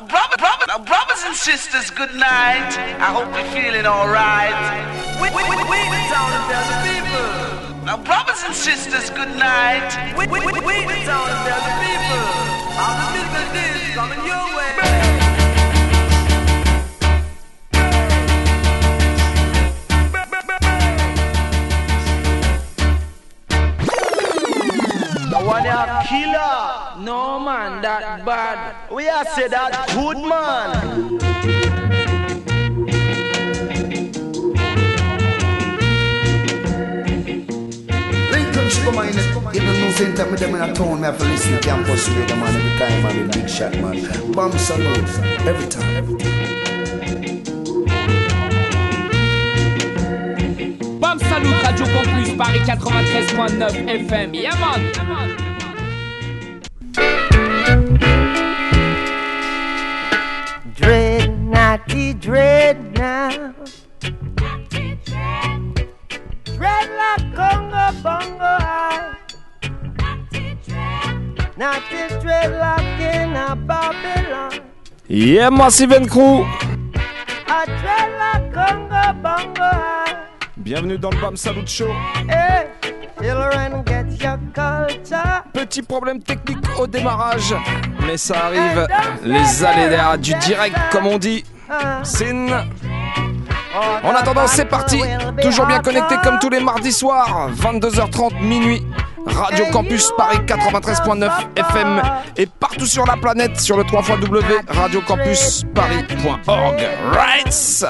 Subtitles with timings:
[0.00, 2.72] Now, brother, brother, brothers and sisters, good night.
[3.04, 4.56] I hope you're feeling alright.
[5.20, 7.84] We, we, we, we town and tell the people.
[7.84, 9.92] Now, brothers and sisters, good night.
[10.16, 12.24] We, we, we, we town and tell the people.
[12.80, 14.60] All the physical days coming your way.
[26.10, 26.89] killer.
[27.00, 28.90] No man, that bad.
[28.92, 31.18] We are say that good man.
[38.84, 39.08] Come on,
[39.54, 42.08] even no same time with them in a town, me have to listen to campus
[42.08, 44.32] radio man every time, man, big shot man.
[44.32, 45.08] Bomb salute,
[45.46, 45.96] every time.
[45.96, 46.16] Every
[51.00, 54.34] Bam Salut, Radio Campus, Paris 93.9 FM.
[54.34, 55.39] Yeah
[75.12, 76.46] Yeah, Massive Crew.
[77.48, 80.14] A dread like Congo Bongo high.
[80.56, 81.88] Bienvenue dans le Bam Salut Show.
[85.52, 87.56] Petit problème technique au démarrage,
[88.06, 88.86] mais ça arrive.
[89.24, 91.42] Les aléas du direct, comme on dit.
[92.04, 92.46] Sin.
[94.04, 95.00] En attendant, c'est parti.
[95.42, 98.86] Toujours bien connecté comme tous les mardis soirs, 22h30 minuit.
[99.26, 102.00] Radio Campus Paris 93.9 FM
[102.36, 104.02] et partout sur la planète sur le 3
[104.68, 106.88] radiocampusparis.org.
[107.12, 107.84] Right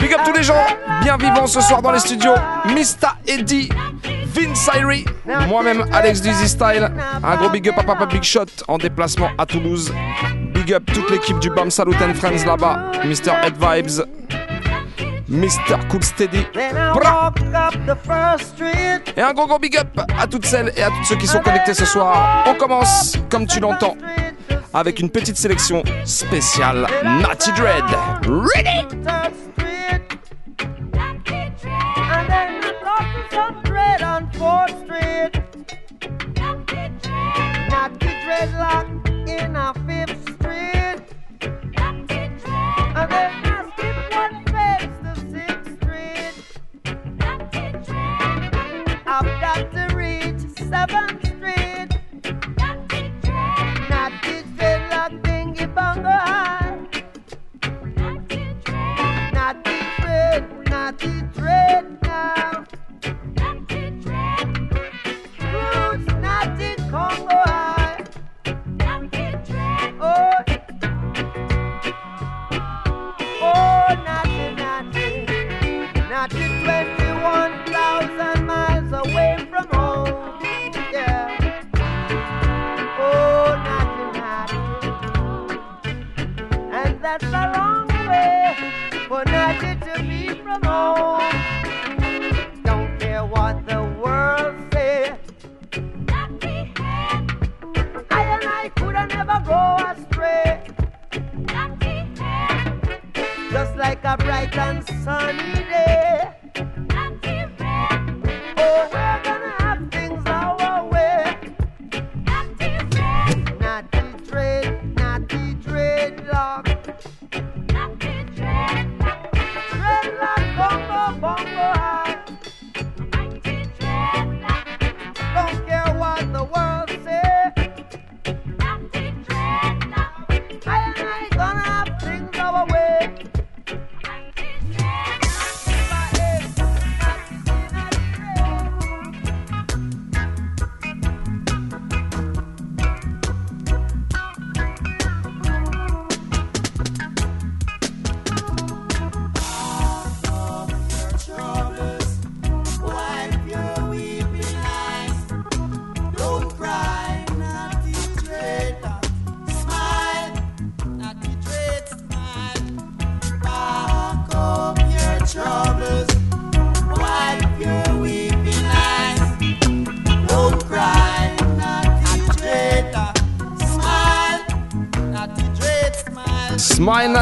[0.00, 0.66] Big up tous les gens
[1.02, 2.34] bien vivants ce soir dans les studios.
[2.74, 3.68] Mista Eddie,
[4.26, 5.04] Vince Irie,
[5.48, 6.90] moi-même Alex Dizzy Style.
[7.22, 9.92] Un gros big up à Papa Big Shot en déplacement à Toulouse.
[10.54, 12.90] Big up toute l'équipe du BAM Salut and Friends là-bas.
[13.04, 13.32] Mr.
[13.44, 14.04] Head Vibes.
[15.30, 15.78] Mr.
[15.88, 16.44] Cool Steady.
[16.94, 17.32] Bra.
[19.16, 21.38] Et un gros gros big up à toutes celles et à tous ceux qui sont
[21.38, 22.44] connectés ce soir.
[22.46, 23.96] On commence, comme tu l'entends,
[24.74, 27.84] avec une petite sélection spéciale Natty Dread.
[28.26, 28.86] Ready?
[32.12, 35.42] And then you got some dread on 4th Street.
[37.70, 38.86] Not the dreadlock
[39.28, 41.00] in a 5th Street.
[42.96, 43.49] And then
[50.70, 51.29] reach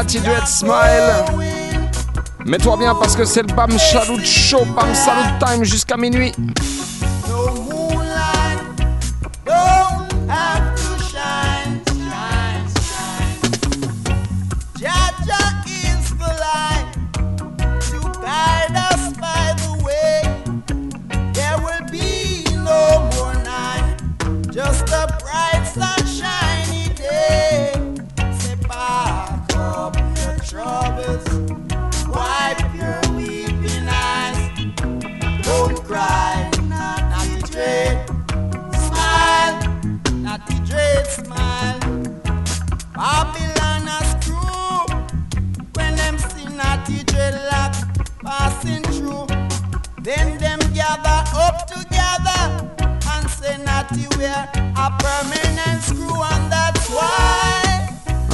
[0.09, 1.23] Natty Dread, smile.
[2.43, 6.31] Mets-toi bien parce que c'est le Bam Salut Show, Bam Salut Time jusqu'à minuit.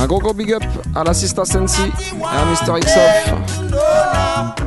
[0.06, 0.64] Un gros gros big up
[0.94, 2.80] à la Sensi et à Mr.
[2.86, 4.65] Xoff.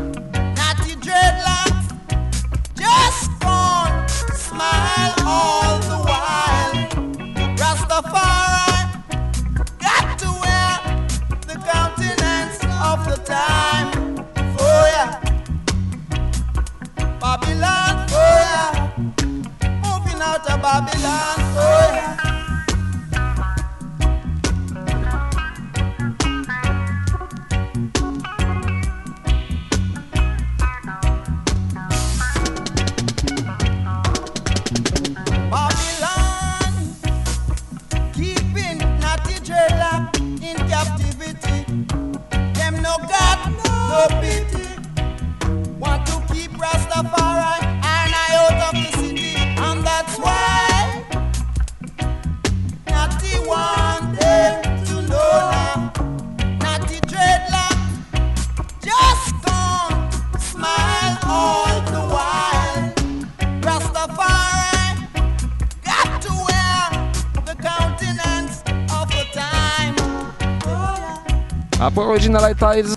[71.99, 72.95] pour Original Lives.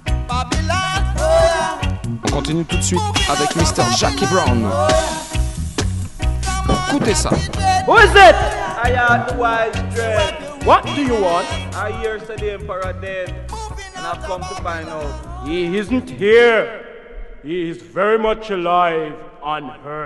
[2.24, 3.83] On continue tout de suite avec Mr.
[3.98, 4.69] Jackie Brown.
[6.88, 7.31] Écoutez ça.
[7.88, 8.36] Who is it?
[8.83, 10.36] I am wise dread.
[10.65, 11.48] What do you want?
[11.75, 13.33] I hear say the emperor dead.
[13.95, 15.48] And I've come to find out.
[15.48, 16.86] He isn't here.
[17.42, 20.00] He is very much alive on earth.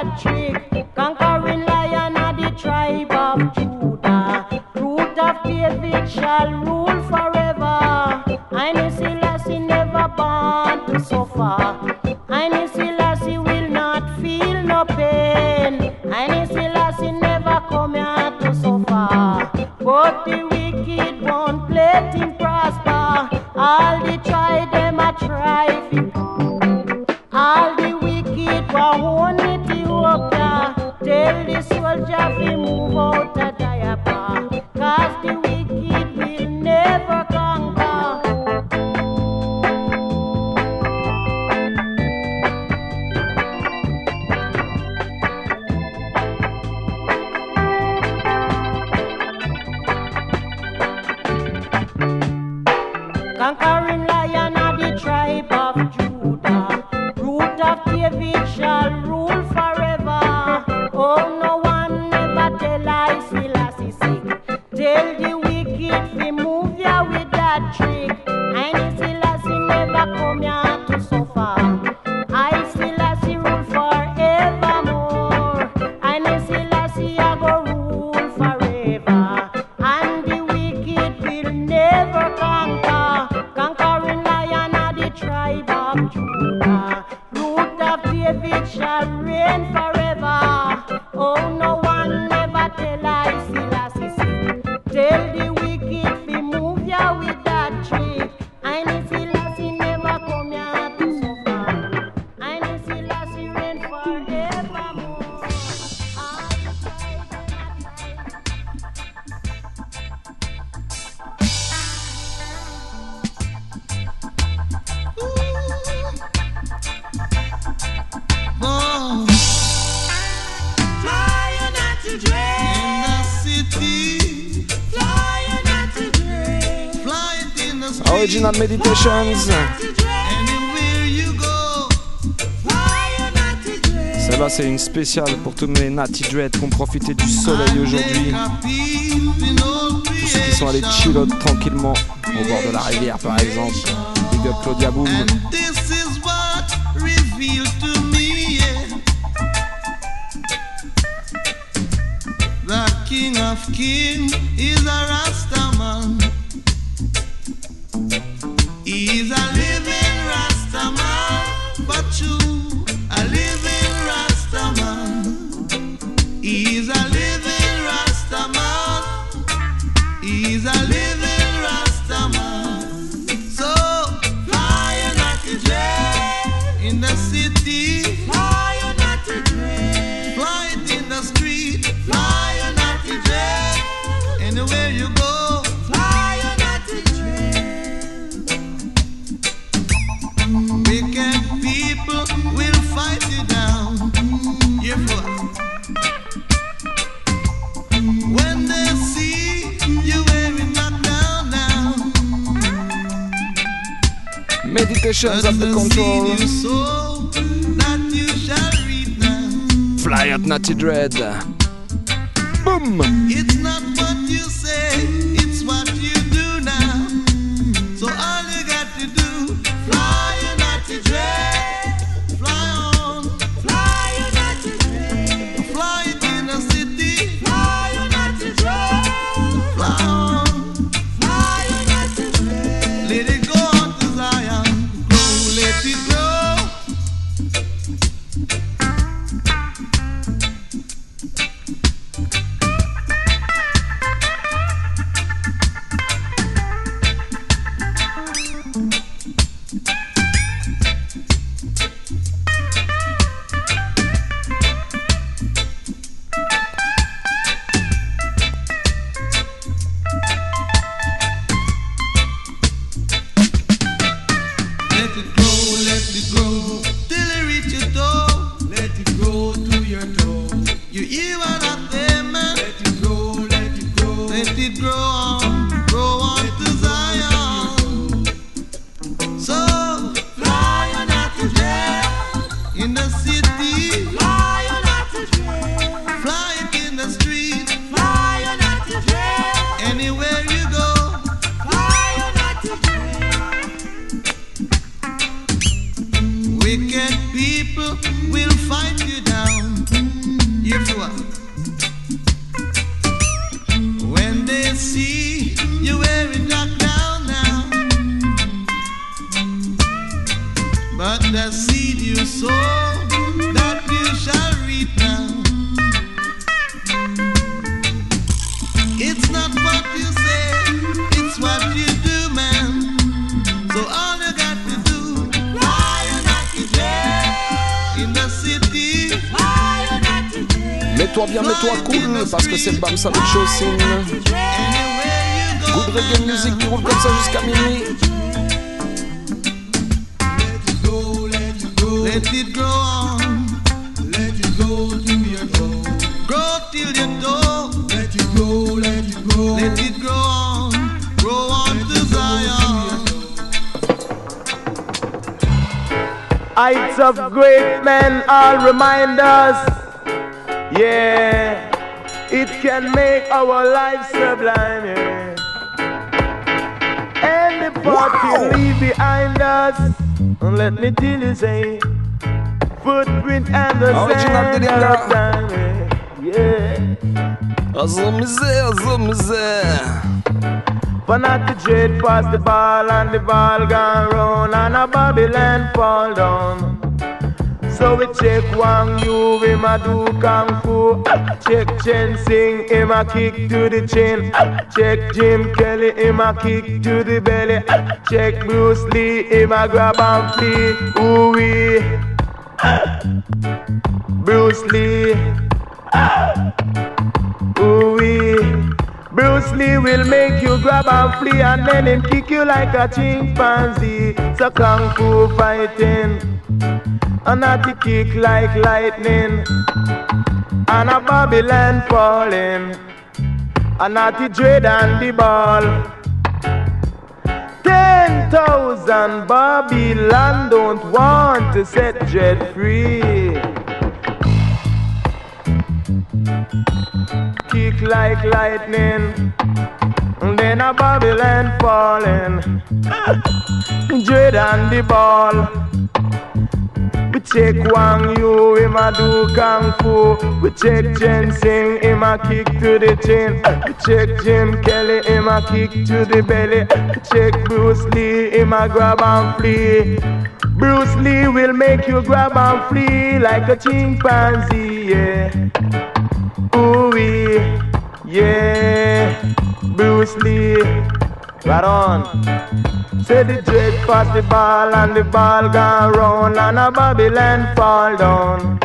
[0.00, 6.69] Patrick, conquering lion of the tribe of Judah, root of David shall
[128.70, 129.10] Meditations.
[134.16, 138.32] Celle-là, c'est une spéciale pour tous mes Natty Dread qui ont profité du soleil aujourd'hui.
[138.62, 141.94] Tous ceux qui sont allés chillote tranquillement
[142.28, 143.74] au bord de la rivière, par exemple.
[144.30, 145.08] Big up Claudia Boom.
[153.10, 155.09] King of Kings is a
[205.22, 206.36] Meditations at the control.
[206.46, 207.28] So
[207.76, 210.00] that you shall read.
[210.00, 211.12] Fly at Natty Dread.
[212.64, 213.00] Boom!
[213.28, 213.59] It's
[331.20, 333.12] Mets-toi bien, mets-toi cool, parce que c'est le Bam c'est une
[335.66, 337.84] good reggae music qui roule comme ça jusqu'à minuit.
[342.02, 343.18] Let it grow on.
[344.10, 345.82] Let it go to your door.
[346.26, 347.70] Grow till your door.
[347.90, 349.56] Let it grow, let it grow.
[349.56, 350.70] Let it grow on.
[351.18, 353.04] Grow on to Zion.
[356.56, 359.79] Heights of great men all remind us.
[360.80, 361.68] Yeah,
[362.32, 364.86] it can make our life sublime.
[364.86, 365.36] Yeah.
[367.22, 369.76] And the party leave behind us.
[370.40, 371.80] And let me tell you, say,
[372.82, 375.50] footprint and the sand of time.
[376.24, 376.96] Yeah.
[381.20, 386.14] Not to trade past the ball and the ball gone round and a Babylon fall
[386.14, 386.69] down.
[387.80, 391.02] So we check Wang Yu, him a do kung fu.
[391.46, 394.30] Check Chen Sing, him a kick to the chin.
[394.76, 397.60] Check Jim Kelly, him a kick to the belly.
[398.10, 401.02] Check Bruce Lee, him a grab and flee.
[401.02, 401.80] Ooh wee.
[404.26, 405.14] Bruce Lee.
[407.58, 408.70] Ooh wee.
[409.10, 412.86] Bruce Lee will make you grab and flee and then him kick you like a
[412.94, 414.14] chimpanzee.
[414.36, 416.39] So kung fu fighting.
[417.26, 419.44] And not to kick like lightning.
[420.68, 422.74] And a Babylon falling.
[423.78, 425.62] And not to dread and the ball.
[427.62, 433.02] Ten thousand Babylon don't want to set dread free.
[437.50, 439.34] Kick like lightning.
[440.22, 442.62] And then a Babylon falling.
[444.04, 445.70] Dread and the ball.
[447.12, 450.40] We check Wang Yu, him a do kung fu.
[450.40, 453.42] We check Chen Sing, him a kick to the chin.
[453.66, 456.66] We check Jim Kelly, him a kick to the belly.
[456.90, 459.98] We check Bruce Lee, him a grab and flee.
[460.56, 465.30] Bruce Lee will make you grab and flee like a chimpanzee, yeah.
[466.54, 466.90] Ooh
[468.10, 469.34] yeah.
[469.76, 470.62] Bruce Lee,
[471.44, 472.04] Right on.
[473.04, 477.96] Say the Jake pass the ball and the ball gone round and a Babylon fall
[477.96, 478.58] down.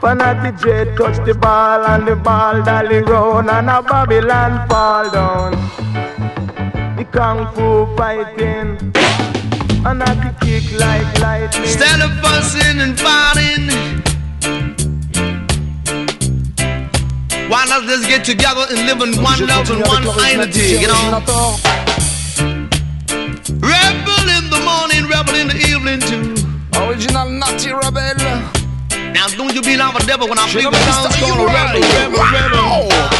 [0.00, 5.52] Fanatic J touch the ball and the ball dolly round and a Babylon fall down.
[6.96, 8.78] The kung fu fighting
[9.84, 11.62] and I the kick like lightning.
[11.62, 13.68] Instead of fussing and fighting,
[17.50, 21.89] why not just get together and live in one love and one unity, you know?
[25.30, 26.34] devil in the evening too.
[26.80, 28.16] Original Natty Rebel.
[29.12, 31.80] Now don't you be like a devil when I'm with sounds called a rebel.
[31.80, 32.88] rebel, rebel.
[32.88, 33.19] Wow.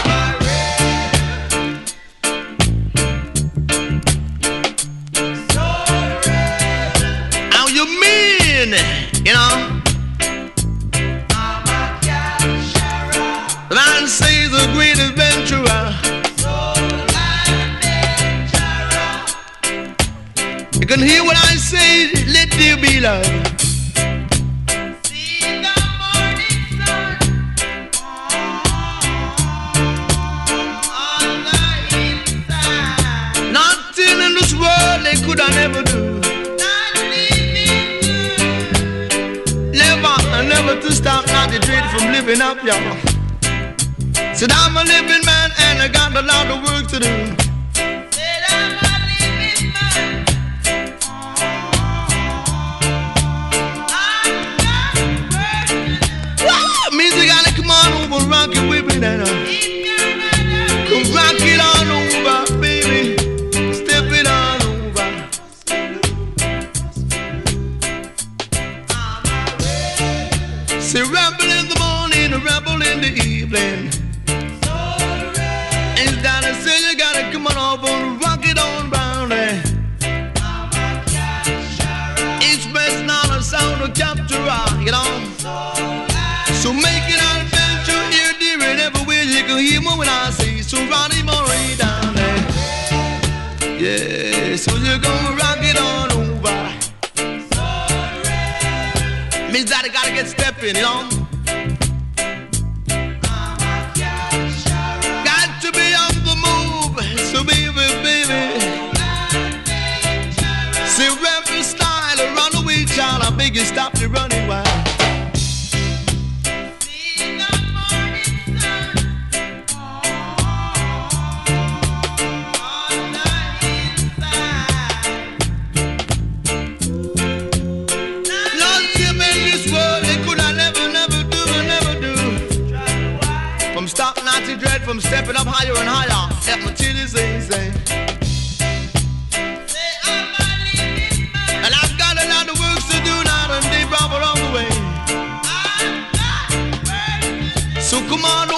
[133.81, 136.29] From stop not to dread, from stepping up higher and higher.
[136.45, 137.73] Help my chili say, say.
[141.64, 144.69] And I've got a lot of work to do now, and they along the way.
[147.81, 148.50] So come on.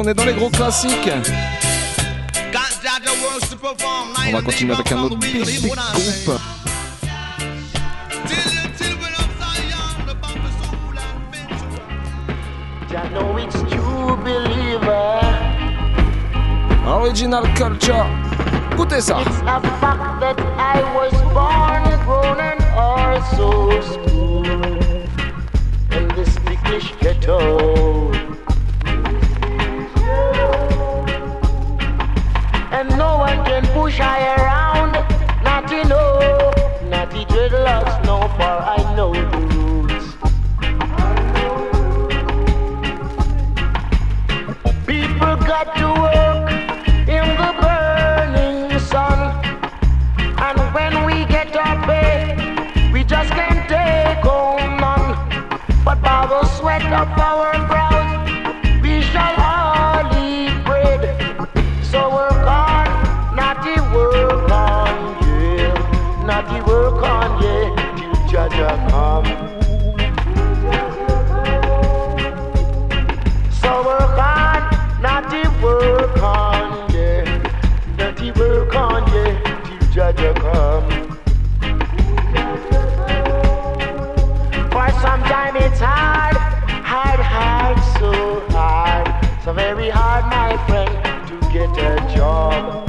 [0.00, 1.10] on est dans les gros classiques.
[4.26, 5.78] On va continuer avec un autre big, big groupe.
[16.86, 18.06] Original culture.
[18.72, 19.18] Écoutez ça.
[19.20, 24.44] It's a fact that I was born and grown and also school
[25.92, 28.19] in this English ghetto.
[33.80, 34.92] push I around.
[35.42, 36.52] Naughty no,
[36.90, 39.49] the dreadlocks, no, for I know
[89.50, 90.92] so very hard, my friend,
[91.26, 92.88] to get a job.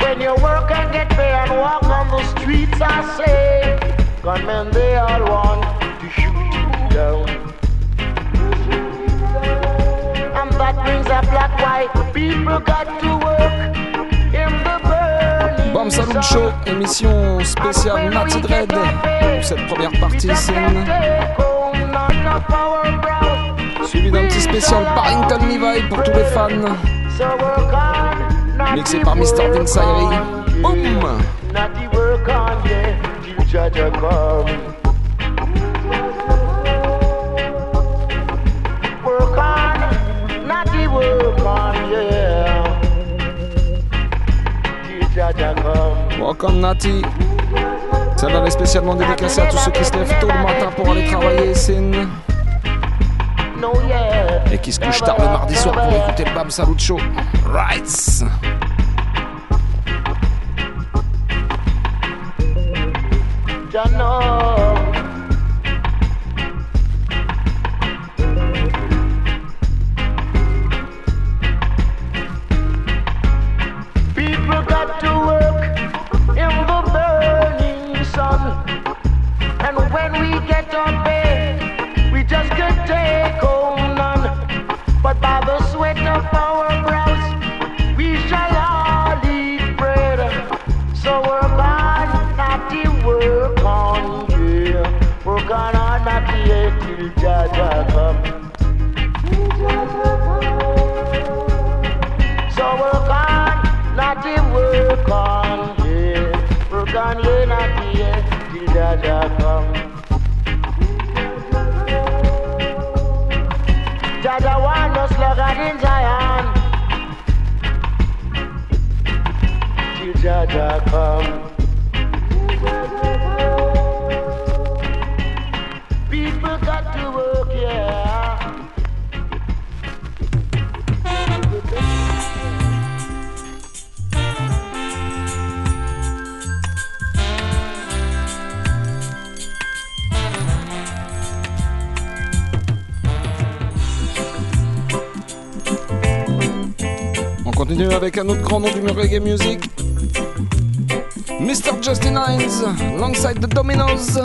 [0.00, 3.78] When you work and get paid and walk on the streets, I say,
[4.22, 5.62] gunmen, they all want
[6.00, 7.28] to shoot you down.
[10.38, 11.80] And that brings up black why
[12.12, 13.76] people got to work
[14.42, 18.72] in the burning Bam Saloon Show, émission spéciale Natty Dread.
[18.72, 21.53] Pour cette première partie, c'est
[23.86, 26.48] Suivi d'un petit spécial Barrington Levi pour tous les fans.
[28.74, 29.50] Mixé par Mr.
[29.52, 30.16] Vinsairi.
[30.60, 30.78] Boum!
[46.18, 47.02] Welcome Nati.
[48.16, 51.06] Celle-là est spécialement dédicacée à tous ceux qui se lèvent tôt le matin pour aller
[51.06, 52.08] travailler, Sin.
[54.54, 57.00] Et qui se couchent tard le mardi soir pour écouter le Bam Salut Show.
[57.44, 58.24] Right!
[148.24, 149.60] Un autre grand nom du reggae music.
[151.40, 151.82] Mr.
[151.82, 152.64] Justin Hinds,
[152.96, 154.18] alongside the Dominoes.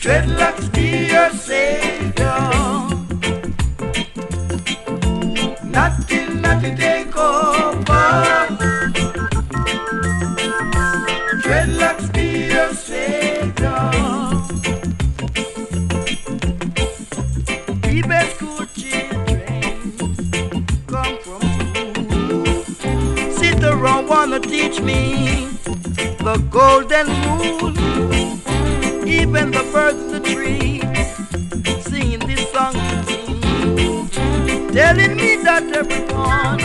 [0.00, 2.38] Dreadlocks be your savior.
[5.64, 8.46] Nothing, nothing take over.
[11.42, 13.90] Dreadlocks be your savior.
[17.82, 19.96] The best cool children.
[20.86, 23.32] Come from school.
[23.32, 25.48] Sit around, wanna teach me
[26.18, 28.27] the golden rule
[29.36, 30.80] and the birds in the tree
[31.82, 33.32] singing this song to
[33.74, 34.08] me,
[34.72, 36.57] telling me that everyone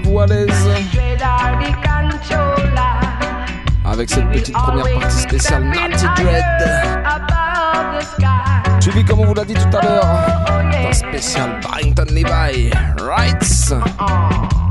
[0.00, 0.48] vous à l'aise
[3.84, 6.44] avec cette petite première partie spéciale Natty Dread.
[8.80, 10.06] Suivi comme on vous l'a dit tout à l'heure
[10.72, 12.70] d'un spécial Barrington Levi.
[13.00, 14.63] Right?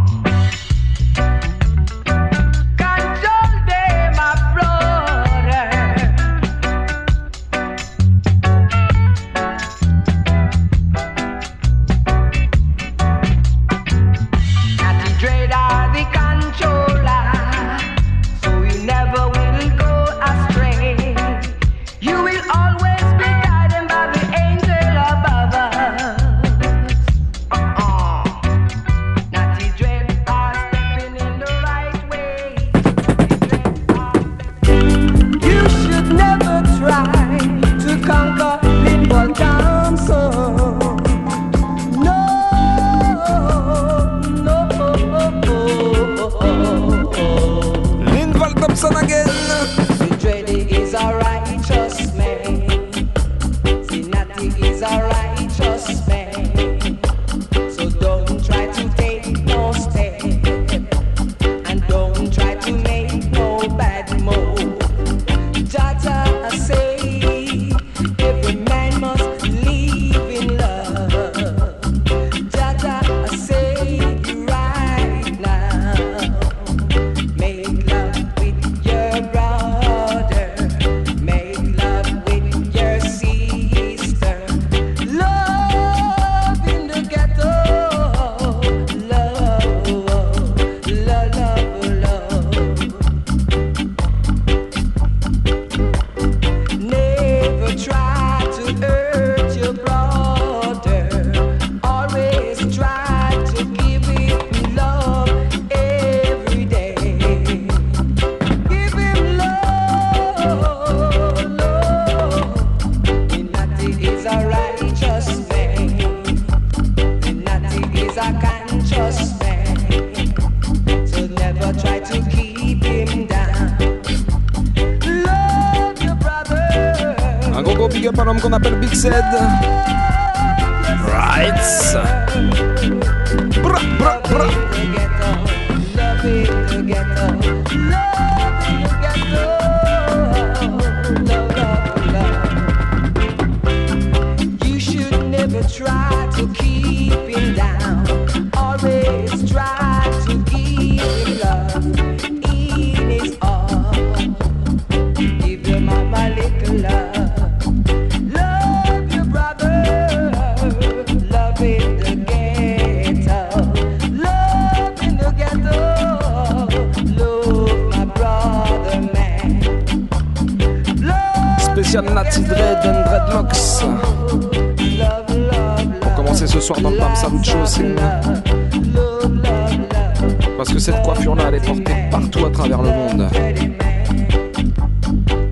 [180.57, 183.29] Parce que cette coiffure-là, elle est portée partout à travers le monde.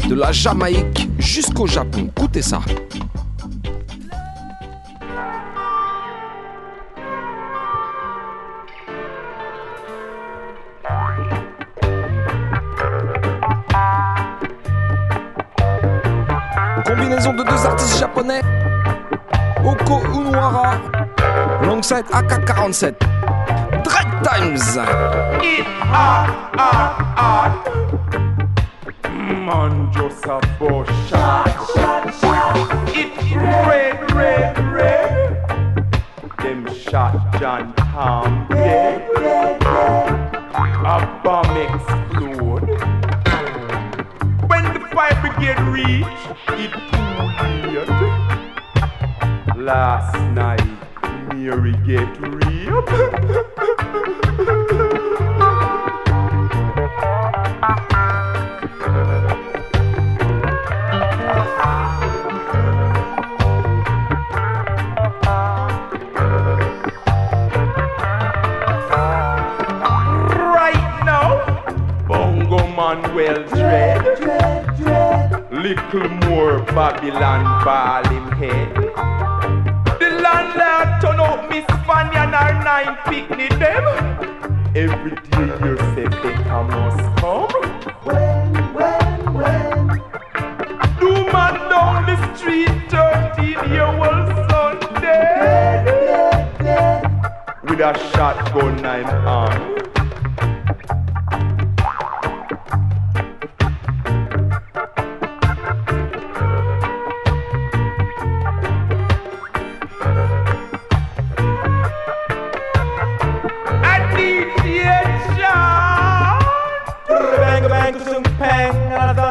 [0.10, 2.10] De la Jamaïque jusqu'au Japon.
[2.18, 2.60] Écoutez ça.
[22.10, 22.98] Alongside AK-47.
[23.84, 24.78] Dread Times.
[25.44, 27.54] It hard, hard, hard.
[29.04, 30.42] Man just a
[31.08, 31.48] shot.
[32.96, 35.32] It red, red, red.
[36.38, 40.36] Them shot John Tom dead, dead, dead.
[40.84, 42.70] A bomb explode.
[44.48, 46.22] When the fire brigade reach,
[46.60, 47.12] it too
[47.42, 47.90] late.
[49.58, 50.31] Last
[51.60, 52.21] night,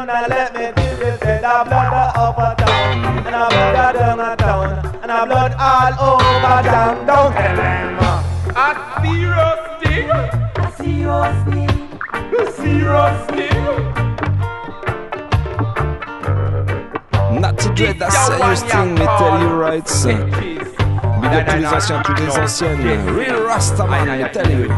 [0.09, 1.21] I let me do this.
[1.23, 5.53] And I blood up a down, and I blood down a down, and I blood
[5.59, 7.33] all over down down.
[8.57, 8.69] A
[9.03, 10.09] serious thing.
[10.11, 11.71] A serious thing.
[12.39, 13.61] A serious thing.
[17.41, 19.89] Natty Dread, a serious thing, me tell you right.
[21.21, 22.81] Big up tous les anciens, toutes les anciennes.
[23.11, 24.69] Real Rastaman, me tell you.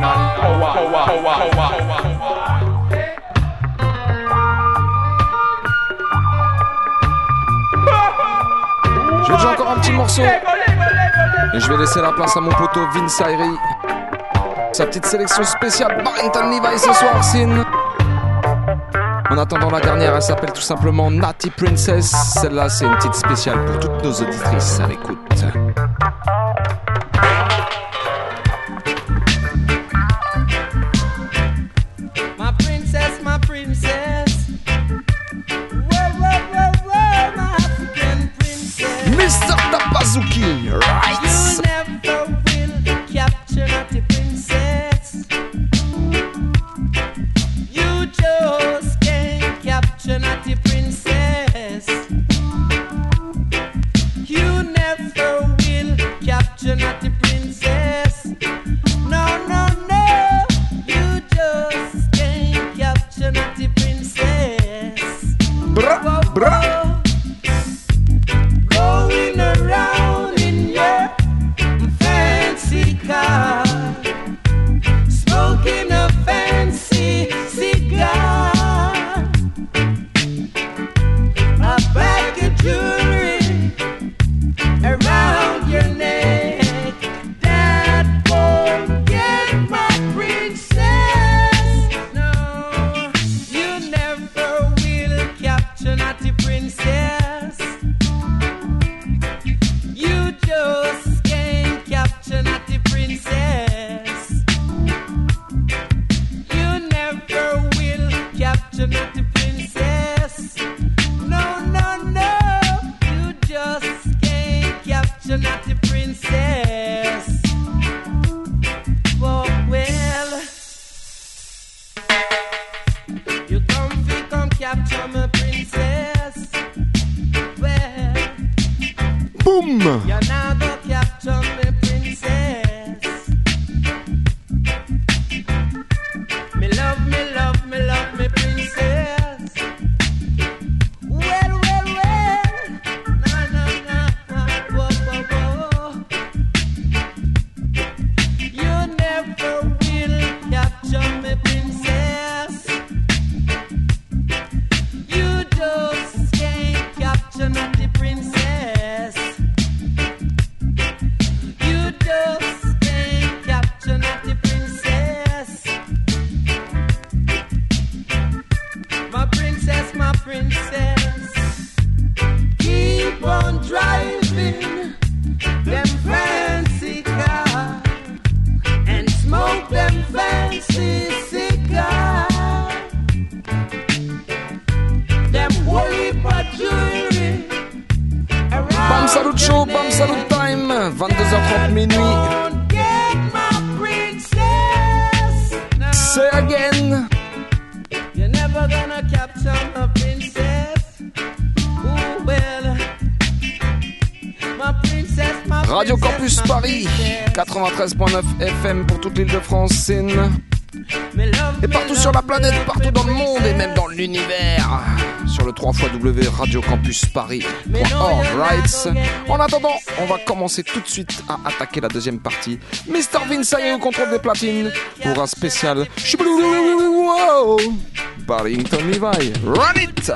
[0.00, 1.30] Power.
[9.26, 10.22] J'ai déjà encore un petit morceau.
[10.22, 13.50] Et je vais laisser la place à mon poteau Vince Ayri.
[14.72, 17.64] Sa petite sélection spéciale Barrington Levi ce soir, Sin.
[19.28, 22.10] En attendant la dernière, elle s'appelle tout simplement Natty Princess.
[22.40, 24.80] Celle-là, c'est une petite spéciale pour toutes nos auditrices.
[207.80, 209.90] 93.9 FM pour toute l'île de France,
[211.62, 214.82] et partout sur la planète, partout dans le monde et même dans l'univers.
[215.26, 217.42] Sur le 3 W Radio Campus Paris.
[218.36, 218.86] Rights.
[219.28, 222.58] En attendant, on va commencer tout de suite à attaquer la deuxième partie.
[222.86, 223.24] Mr.
[223.26, 224.70] Vince est au contrôle des platines
[225.02, 225.86] pour un spécial.
[228.26, 229.32] Barrington Levi.
[229.46, 230.12] Run it!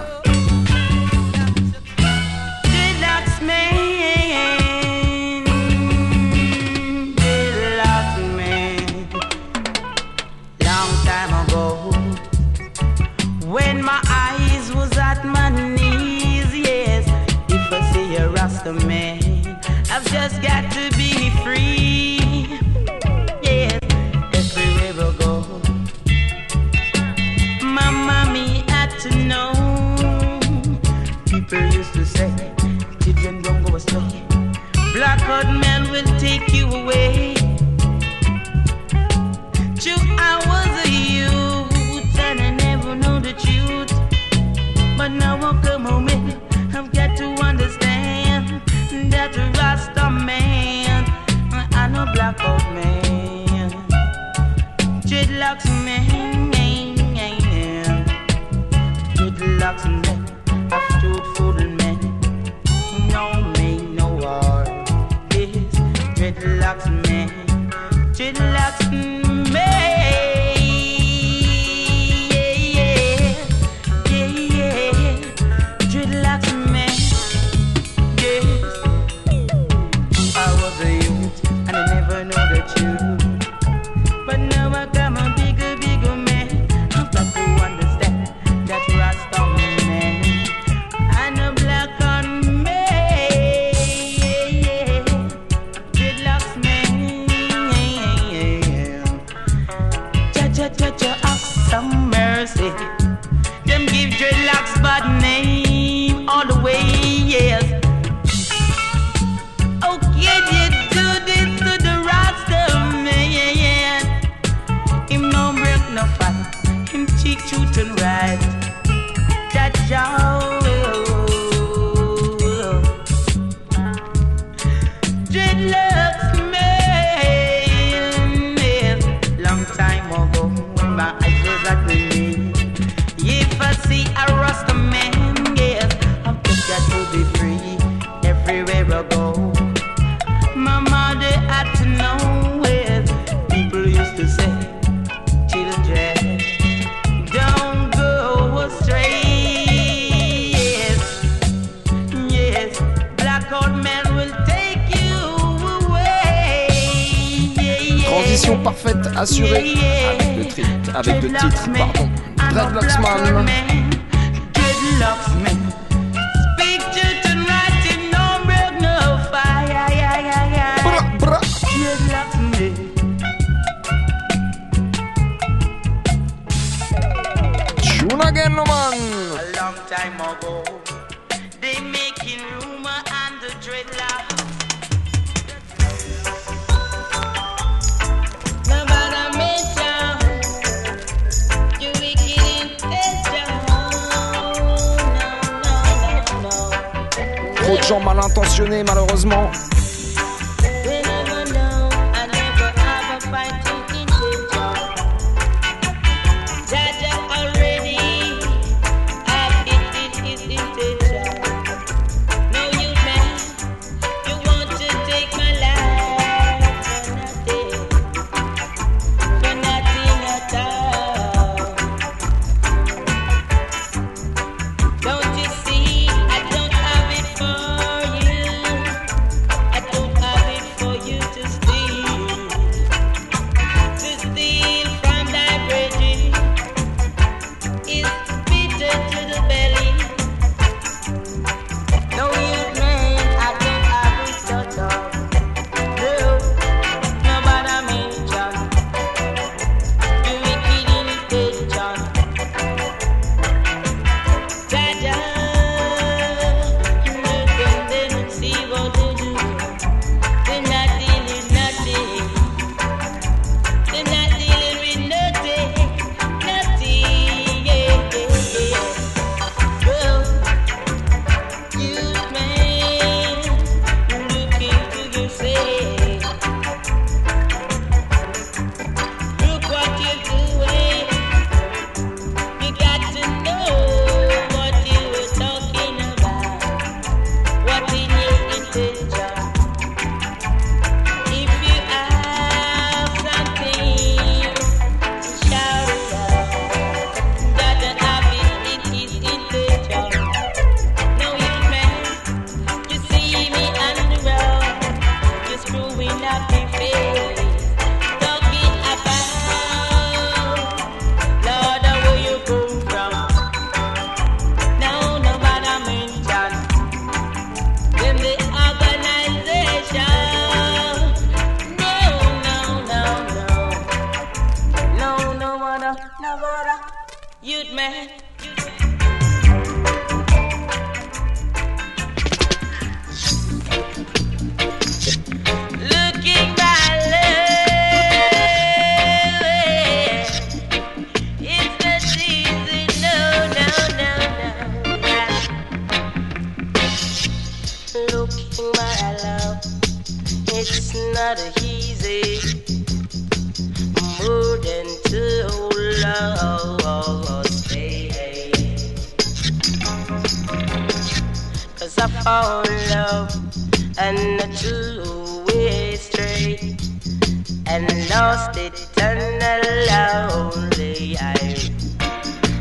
[367.74, 369.42] and lost it and
[369.90, 371.16] lonely.
[371.18, 371.34] I,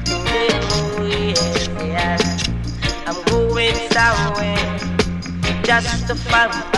[0.09, 2.17] oh yeah, yeah,
[3.05, 4.79] I'm going somewhere
[5.63, 6.72] just to find.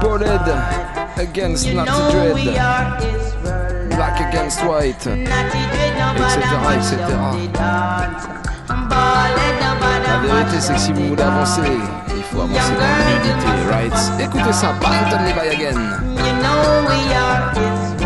[0.00, 0.46] Bullet
[1.16, 2.36] against you Natty Dread,
[3.90, 5.26] Black against White, etc.
[6.76, 6.96] etc.
[10.06, 11.62] La vérité, c'est que si vous voulez avancer,
[12.14, 13.96] il faut avancer dans l'humilité, right?
[14.20, 15.78] Écoutez ça, Barrington Levi again.
[16.16, 18.01] You know we are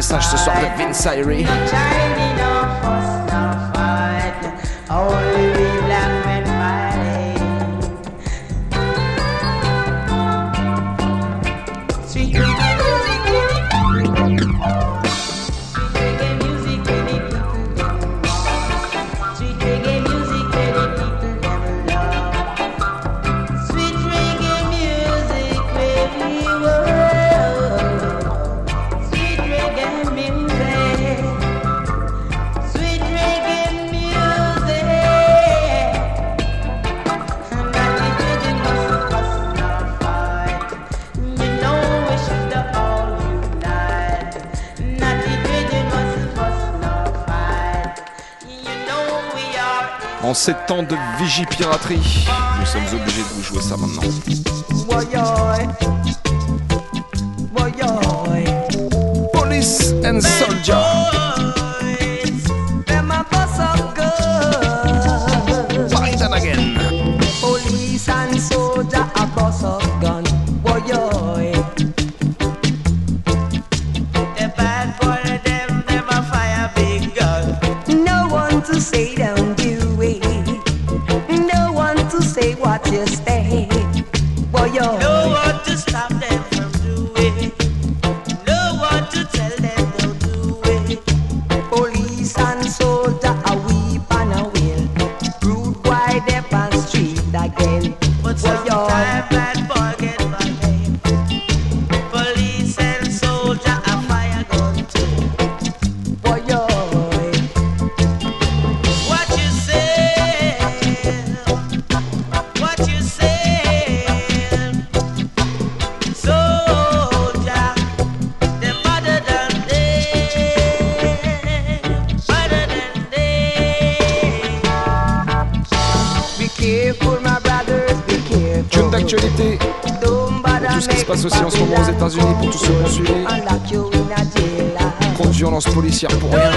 [0.00, 1.10] message ce soir de Vince
[50.40, 52.00] ces temps de vigipiraterie.
[52.58, 54.00] Nous sommes obligés de vous jouer ça maintenant.
[59.34, 61.29] Police and Soldier.
[131.10, 133.12] passe aussi en ce moment aux États-Unis pour tous ceux qui ont suivi.
[135.14, 136.50] Trop de violence policière pour rien.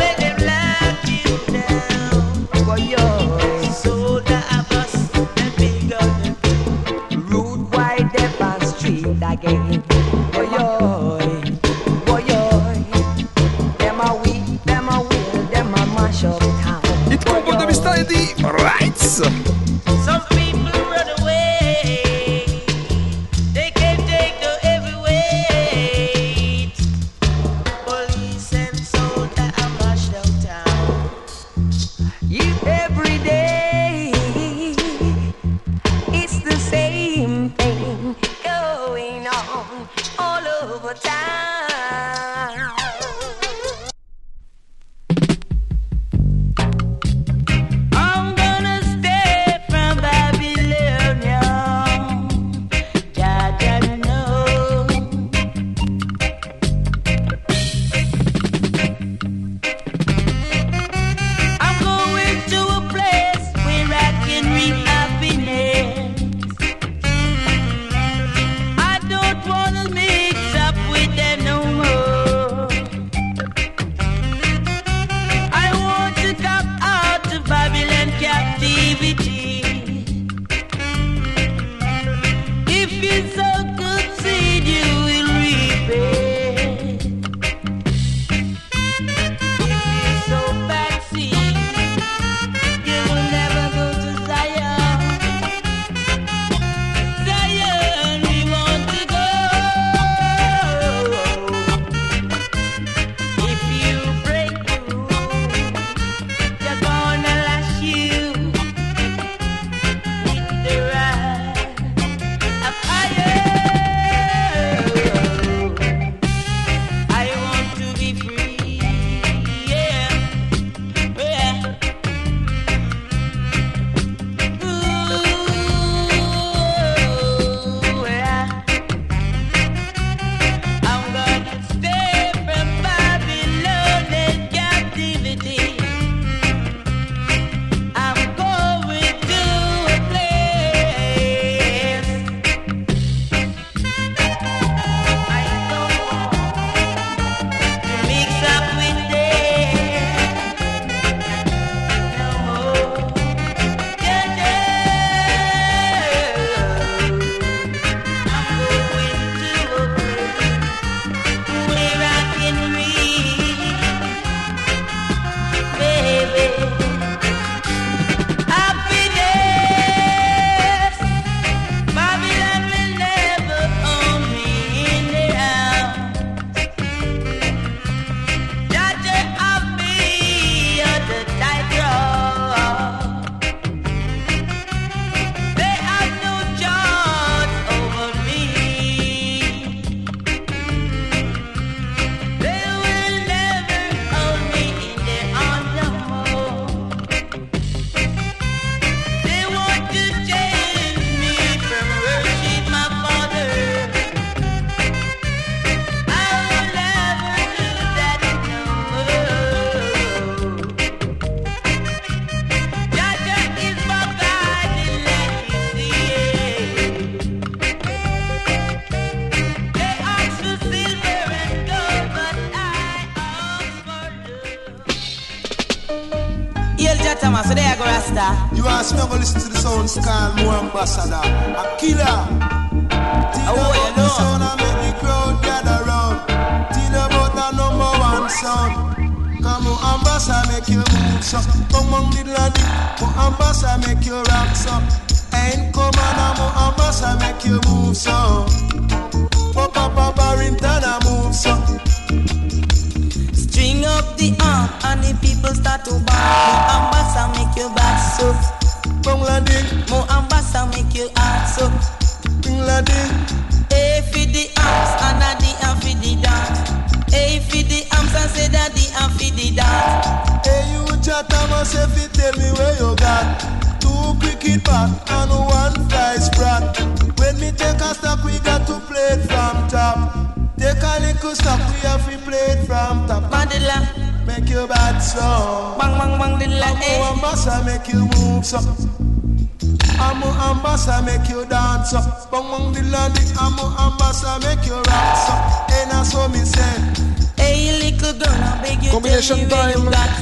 [298.93, 299.89] Combination tell me where you time.
[299.89, 300.13] got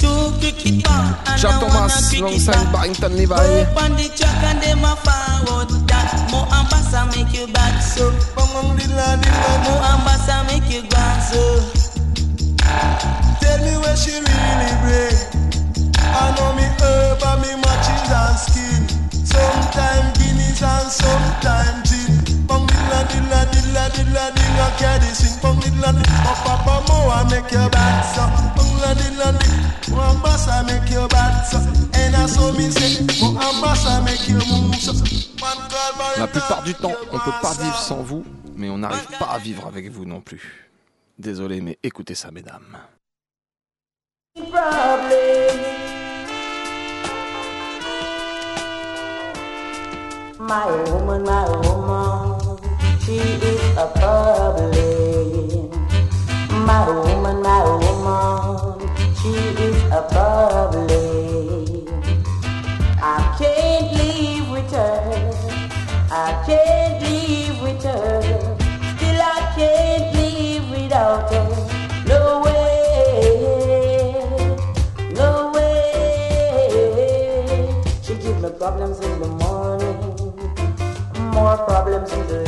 [0.00, 2.72] two cricket ball and Jack Thomas, cricket alongside.
[2.72, 3.36] Barrington Levy.
[3.36, 6.08] On the track and them a forward that.
[6.32, 8.08] Mo ambassador make you back so.
[8.32, 9.36] Bang bang the landing,
[9.68, 11.60] Mo ambassador make you go so.
[13.44, 15.12] Tell me where she really bring.
[16.00, 18.80] I know me herb and me matches and skin.
[19.28, 21.84] Sometime guineas and sometime gin.
[21.84, 21.85] Bang
[23.10, 25.38] dilla dilla dilla dilla dilla carry sing.
[25.42, 28.22] Bang dilla dilla up up up mo I make your back so.
[28.56, 31.58] Bang dilla dilla dilla mo ambassa make your back so.
[31.94, 34.92] And I saw me say mo ambassa make you move so.
[35.40, 38.24] Man call Barry La plupart du temps, on peut pas vivre sans vous,
[38.56, 40.70] mais on n'arrive pas à vivre avec vous non plus.
[41.18, 42.78] Désolé, mais écoutez ça, mesdames.
[50.38, 52.35] My woman, my woman,
[53.06, 55.70] she is a problem.
[56.66, 58.80] My woman, my woman,
[59.18, 59.30] she
[59.62, 60.88] is a problem.
[63.00, 65.00] I can't live with her.
[66.10, 68.22] I can't live with her.
[68.96, 71.48] Still, I can't live without her.
[72.08, 73.36] No way,
[75.14, 76.72] no way.
[78.02, 80.00] She gives me problems in the morning,
[81.32, 82.45] more problems in the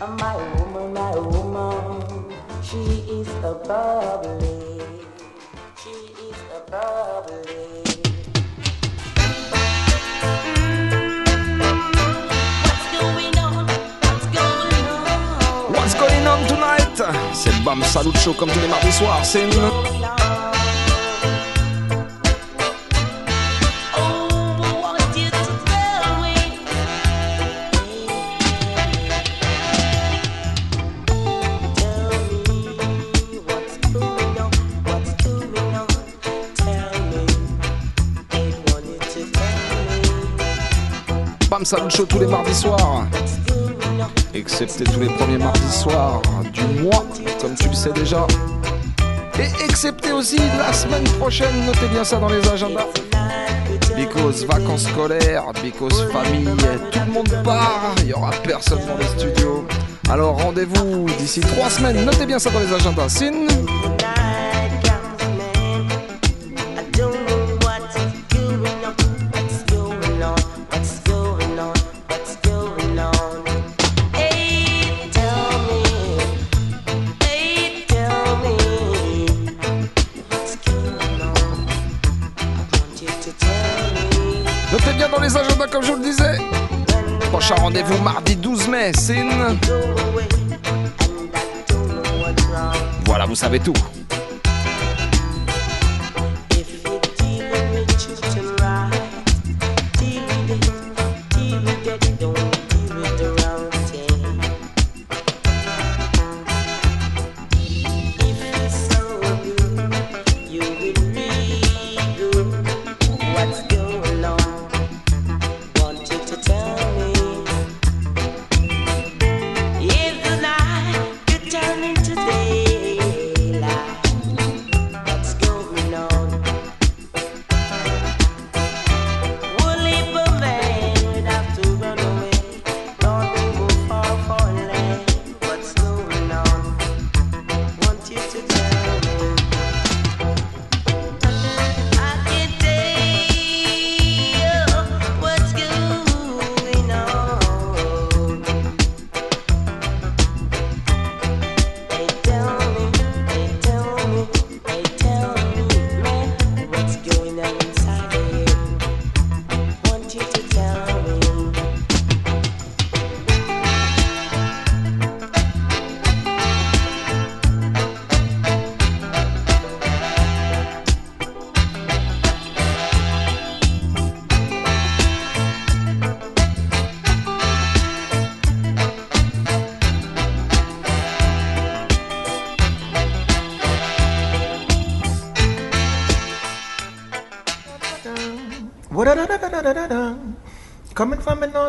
[0.00, 2.32] My woman, my woman,
[2.62, 2.78] she
[3.10, 4.80] is a bubbly.
[5.82, 7.82] She is a bubbly.
[15.74, 16.46] What's going on?
[16.46, 17.02] Tonight?
[17.32, 19.24] C'est Bam Salut Show comme tous les mardis soirs.
[19.24, 20.07] C'est une.
[41.68, 43.06] Show tous les mardis soirs.
[44.32, 47.04] Excepté tous les premiers mardis soirs du mois,
[47.42, 48.26] comme tu le sais déjà.
[49.38, 52.86] Et excepté aussi la semaine prochaine, notez bien ça dans les agendas.
[53.94, 56.48] Because vacances scolaires, because famille,
[56.90, 59.66] tout le monde part, il y aura personne dans les studios.
[60.10, 63.10] Alors rendez-vous d'ici trois semaines, notez bien ça dans les agendas.
[63.10, 63.46] Sin
[93.58, 93.87] tout.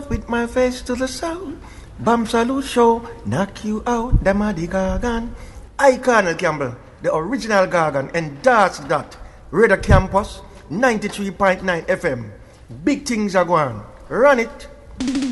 [0.10, 1.54] with my face to the south.
[2.00, 5.30] Bam Salute Show, knock you out, Damadi Gargan.
[6.02, 8.12] Colonel Campbell, the original Gargan,
[8.44, 9.18] that's that.
[9.52, 12.32] Radio Campus, 93.9 FM.
[12.84, 13.82] Big things are going.
[14.10, 15.29] Run it.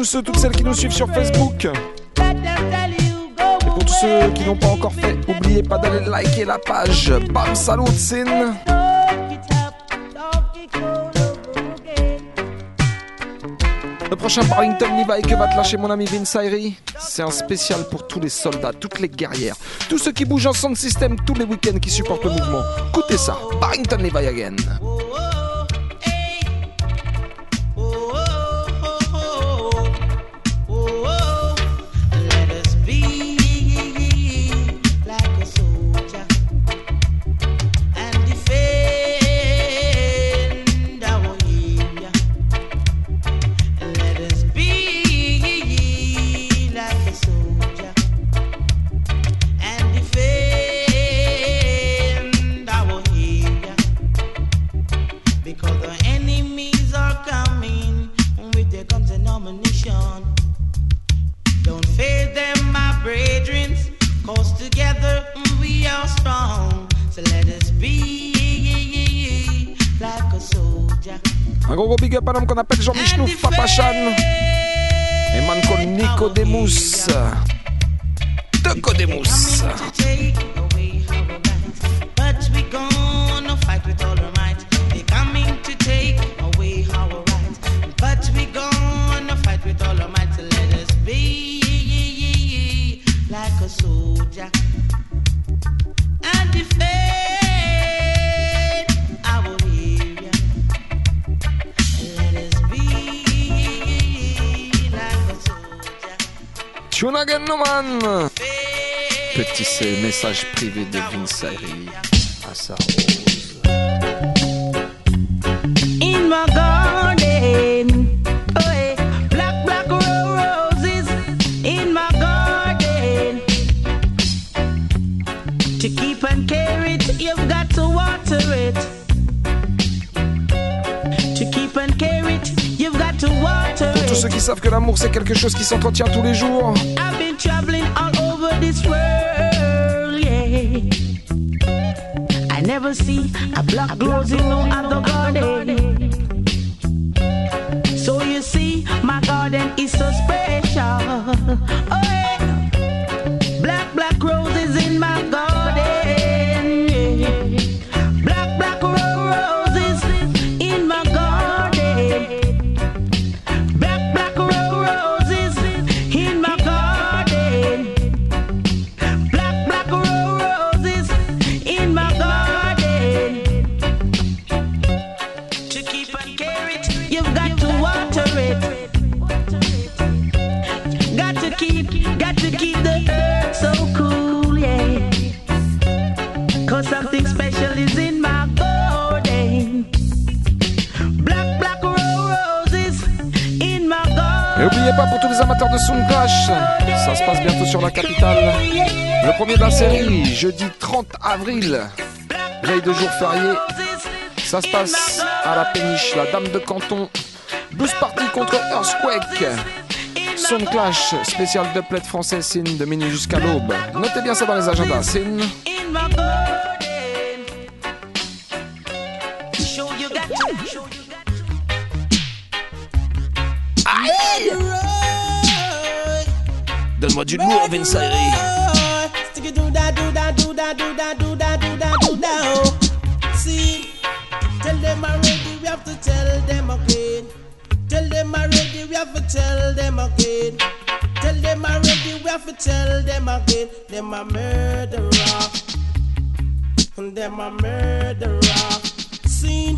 [0.00, 1.66] tous ceux, toutes celles qui nous suivent sur Facebook.
[1.66, 7.12] Et pour tous ceux qui n'ont pas encore fait, n'oubliez pas d'aller liker la page.
[7.30, 8.24] Bam, salut, sin.
[14.08, 16.34] Le prochain Barrington Levi que va te lâcher mon ami Vince
[16.98, 19.56] c'est un spécial pour tous les soldats, toutes les guerrières,
[19.90, 22.62] tous ceux qui bougent en son système tous les week-ends qui supportent le mouvement.
[22.88, 24.56] Écoutez ça, Barrington Levi again.
[110.60, 111.86] Message privé de Vince Ayri
[112.50, 113.60] à sa rose.
[116.02, 118.08] in my garden.
[118.56, 118.96] Oh, yeah.
[119.30, 121.08] Black, black ro- roses
[121.64, 123.40] in my garden.
[125.80, 128.76] To keep and care it, you've got to water it.
[131.36, 134.34] To keep and care it, you've got to water Pour tous ceux it.
[134.34, 136.74] qui savent que l'amour c'est quelque chose qui s'entretient tous les jours.
[142.94, 145.79] See a black rose in no other garden.
[197.20, 198.52] Se passe bientôt sur la capitale.
[199.24, 201.80] Le premier de la série, jeudi 30 avril,
[202.62, 203.52] veille de jour férié.
[204.44, 207.08] Ça se passe à la péniche, la dame de canton.
[207.72, 209.44] Blues party contre Earthquake.
[210.36, 213.74] Sound Clash, spécial de plaide français, Sin de minuit jusqu'à l'aube.
[213.94, 215.36] Notez bien ça dans les agendas, Sin.
[227.38, 229.70] Vince Stick it do
[234.62, 235.02] tell them
[235.60, 237.26] we have to tell them again.
[237.88, 240.58] Tell them we have to tell them again.
[241.16, 243.68] Tell them we have to tell them again.
[243.92, 245.50] A murderer.
[246.96, 248.40] Them a murderer.
[249.26, 249.76] See.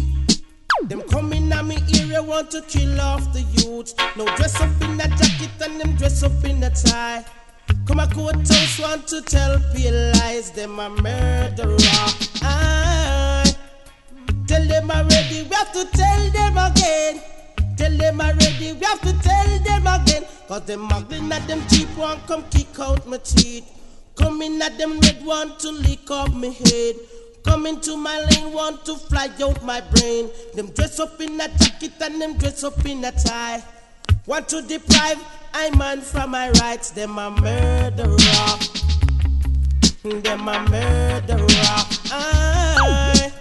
[0.84, 3.94] Them coming at me area want to kill off the youth.
[4.16, 7.24] No dress up in a jacket and them dress up in a tie.
[7.86, 10.50] Come a courthouse want to tell pale lies.
[10.52, 11.76] Them a murderer.
[12.42, 13.54] I
[14.46, 15.42] tell them already.
[15.42, 17.20] We have to tell them again.
[17.76, 18.72] Tell them already.
[18.72, 20.24] We have to tell them again.
[20.46, 23.68] Cause them muggling at them cheap one come kick out my teeth.
[24.14, 26.96] Coming at them red want to lick off my head.
[27.44, 30.30] Come into my lane, want to fly out my brain.
[30.54, 33.62] Them dress up in a jacket and them dress up in a tie.
[34.26, 35.18] Want to deprive
[35.54, 36.90] I man from my rights.
[36.90, 38.16] Them a murderer.
[40.02, 41.46] Them a murderer.
[42.10, 43.32] I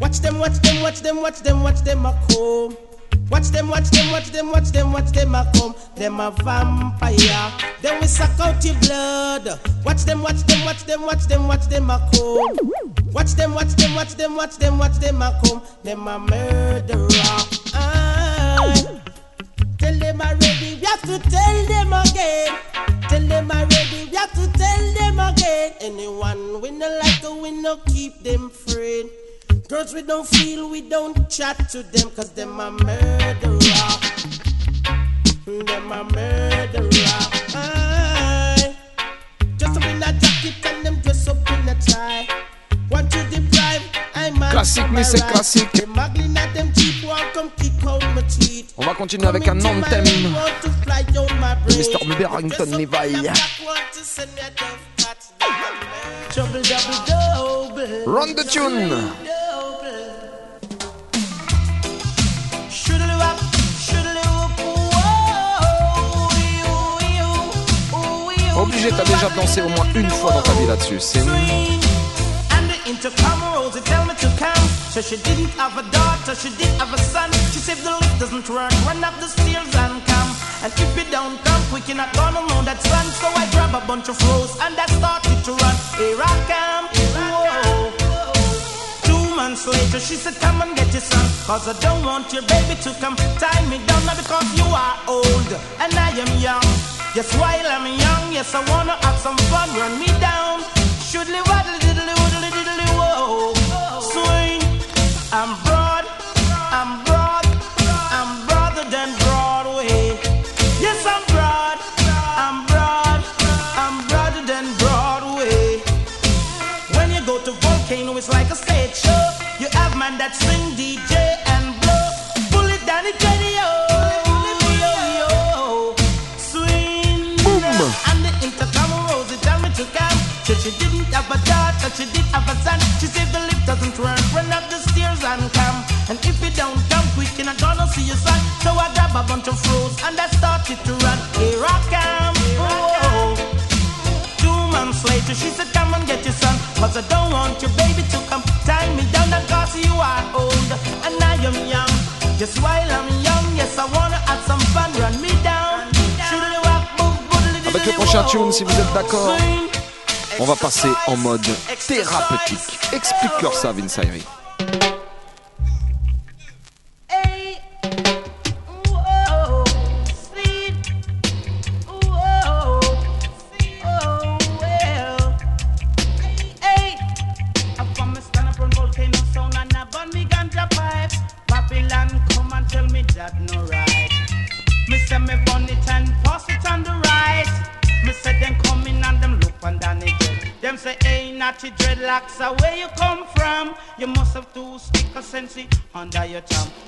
[0.00, 2.76] watch them, watch them, watch them, watch them, watch them a come.
[3.30, 5.74] Watch them, watch them, watch them, watch them, watch them a come.
[5.96, 7.52] Them a vampire.
[7.82, 9.60] Then we suck out your blood.
[9.84, 12.56] Watch them, watch them, watch them, watch them, watch them a come.
[13.12, 15.62] Watch them, watch them, watch them, watch them, watch them a come.
[15.82, 17.08] Them a murderer.
[17.74, 19.00] I
[19.78, 20.55] tell them already.
[21.06, 22.58] To tell them again.
[23.08, 24.08] Tell them already.
[24.10, 25.74] We have to tell them again.
[25.80, 29.08] Anyone we no like, we no keep them friend.
[29.68, 33.60] Girls we don't feel, we don't chat to them, cause them a murderer.
[35.46, 37.20] Them a murderer.
[37.54, 38.76] Aye.
[39.58, 42.26] Dress up in a jacket and them dress up in a tie.
[42.90, 43.82] Want to deprive,
[44.16, 45.24] I'm a Classique, mais c'est
[48.86, 50.04] On va continuer avec un anthem.
[51.66, 52.06] Mr.
[52.20, 53.28] Barrington Levi.
[58.06, 58.94] Run the tune.
[68.56, 71.00] Obligé, t'as déjà dansé au moins une fois dans ta vie là-dessus.
[71.00, 74.68] C'est And the intercom Rosie tell me to come.
[74.92, 77.45] So she didn't have a daughter, she did have a son.
[77.66, 80.30] Said the lift doesn't work, run up the stairs and come.
[80.62, 83.06] And if you don't come quick, you're not gonna know that sun.
[83.18, 85.74] So I grab a bunch of rose and I started to run.
[85.98, 86.84] Here I come.
[87.18, 87.90] Whoa.
[89.02, 91.26] Two months later, she said, Come and get your son.
[91.42, 93.98] Cause I don't want your baby to come tie me down.
[94.06, 95.50] Now because you are old
[95.82, 96.70] and I am young.
[97.18, 99.66] Yes, while I'm young, yes, I wanna have some fun.
[99.74, 100.62] Run me down.
[101.02, 103.50] Shoodly waddly diddly woodly diddly whoa.
[103.98, 104.62] Swing.
[105.34, 105.65] I'm
[131.86, 132.78] a she did have a son.
[132.98, 135.78] She said the lift doesn't run up the stairs and come.
[136.10, 138.38] And if you don't come quick, you're not gonna see your son.
[138.62, 141.18] So I grab a bunch of fruits and I started to run.
[141.38, 142.36] Here I come.
[144.42, 146.56] Two months later, she said, Come and get your son.
[146.76, 149.30] Cause I don't want your baby to come tie me down.
[149.30, 150.70] Because you are old
[151.06, 151.92] and I am young.
[152.38, 154.90] Just while I'm young, yes, I wanna have some fun.
[154.98, 155.86] Run me down.
[156.28, 157.14] Shoodly walk, boom,
[157.68, 159.30] Avec le prochain tune, si vous êtes d'accord,
[160.38, 161.46] on va passer en mode
[161.86, 162.78] thérapeutique.
[162.92, 164.00] Explique-leur ça, Vince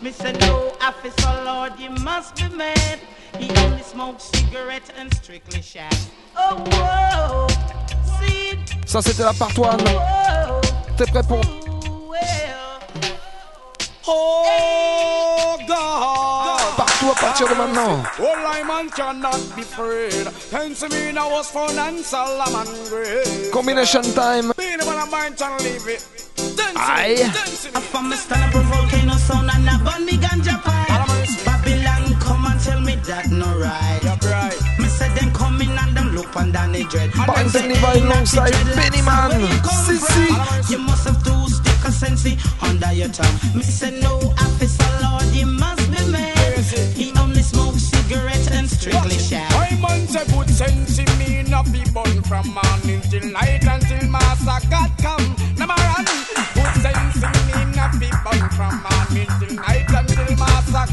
[0.03, 2.99] Me say, no, officer, Lord, you must be mad.
[3.39, 5.93] He only smokes cigarette and strictly shag.
[6.37, 7.47] Oh, whoa,
[8.21, 8.57] see,
[8.87, 9.79] Ça, c'était la part one.
[9.81, 10.61] whoa,
[10.97, 11.41] T'es prêt pour
[14.11, 16.77] Oh God!
[16.77, 20.27] partout à partir de maintenant Oh, Lyman cannot be afraid.
[20.51, 22.67] Pensamina was found and Solomon.
[23.53, 24.53] Combination time.
[24.57, 26.28] Being I'm mind to leave it.
[26.77, 27.71] Aye.
[27.75, 30.89] I'm from a stand up on volcano sound and I burn me ganja pipe.
[31.45, 33.99] Babylon come and tell me that no right.
[34.79, 37.11] Me say them come in and them look and down the dread.
[37.13, 39.31] Barrington Levy alongside Beenie Man.
[39.87, 40.71] Sissy.
[40.71, 42.27] You must have two stick of sense
[42.63, 43.39] under your tongue.
[43.55, 46.35] Me say no officer Lord, you must be mad.
[46.95, 49.51] He only smokes cigarette and strictly shag.
[49.53, 54.09] My man say good sense in me not be born from morning till night until
[54.09, 55.18] master God come.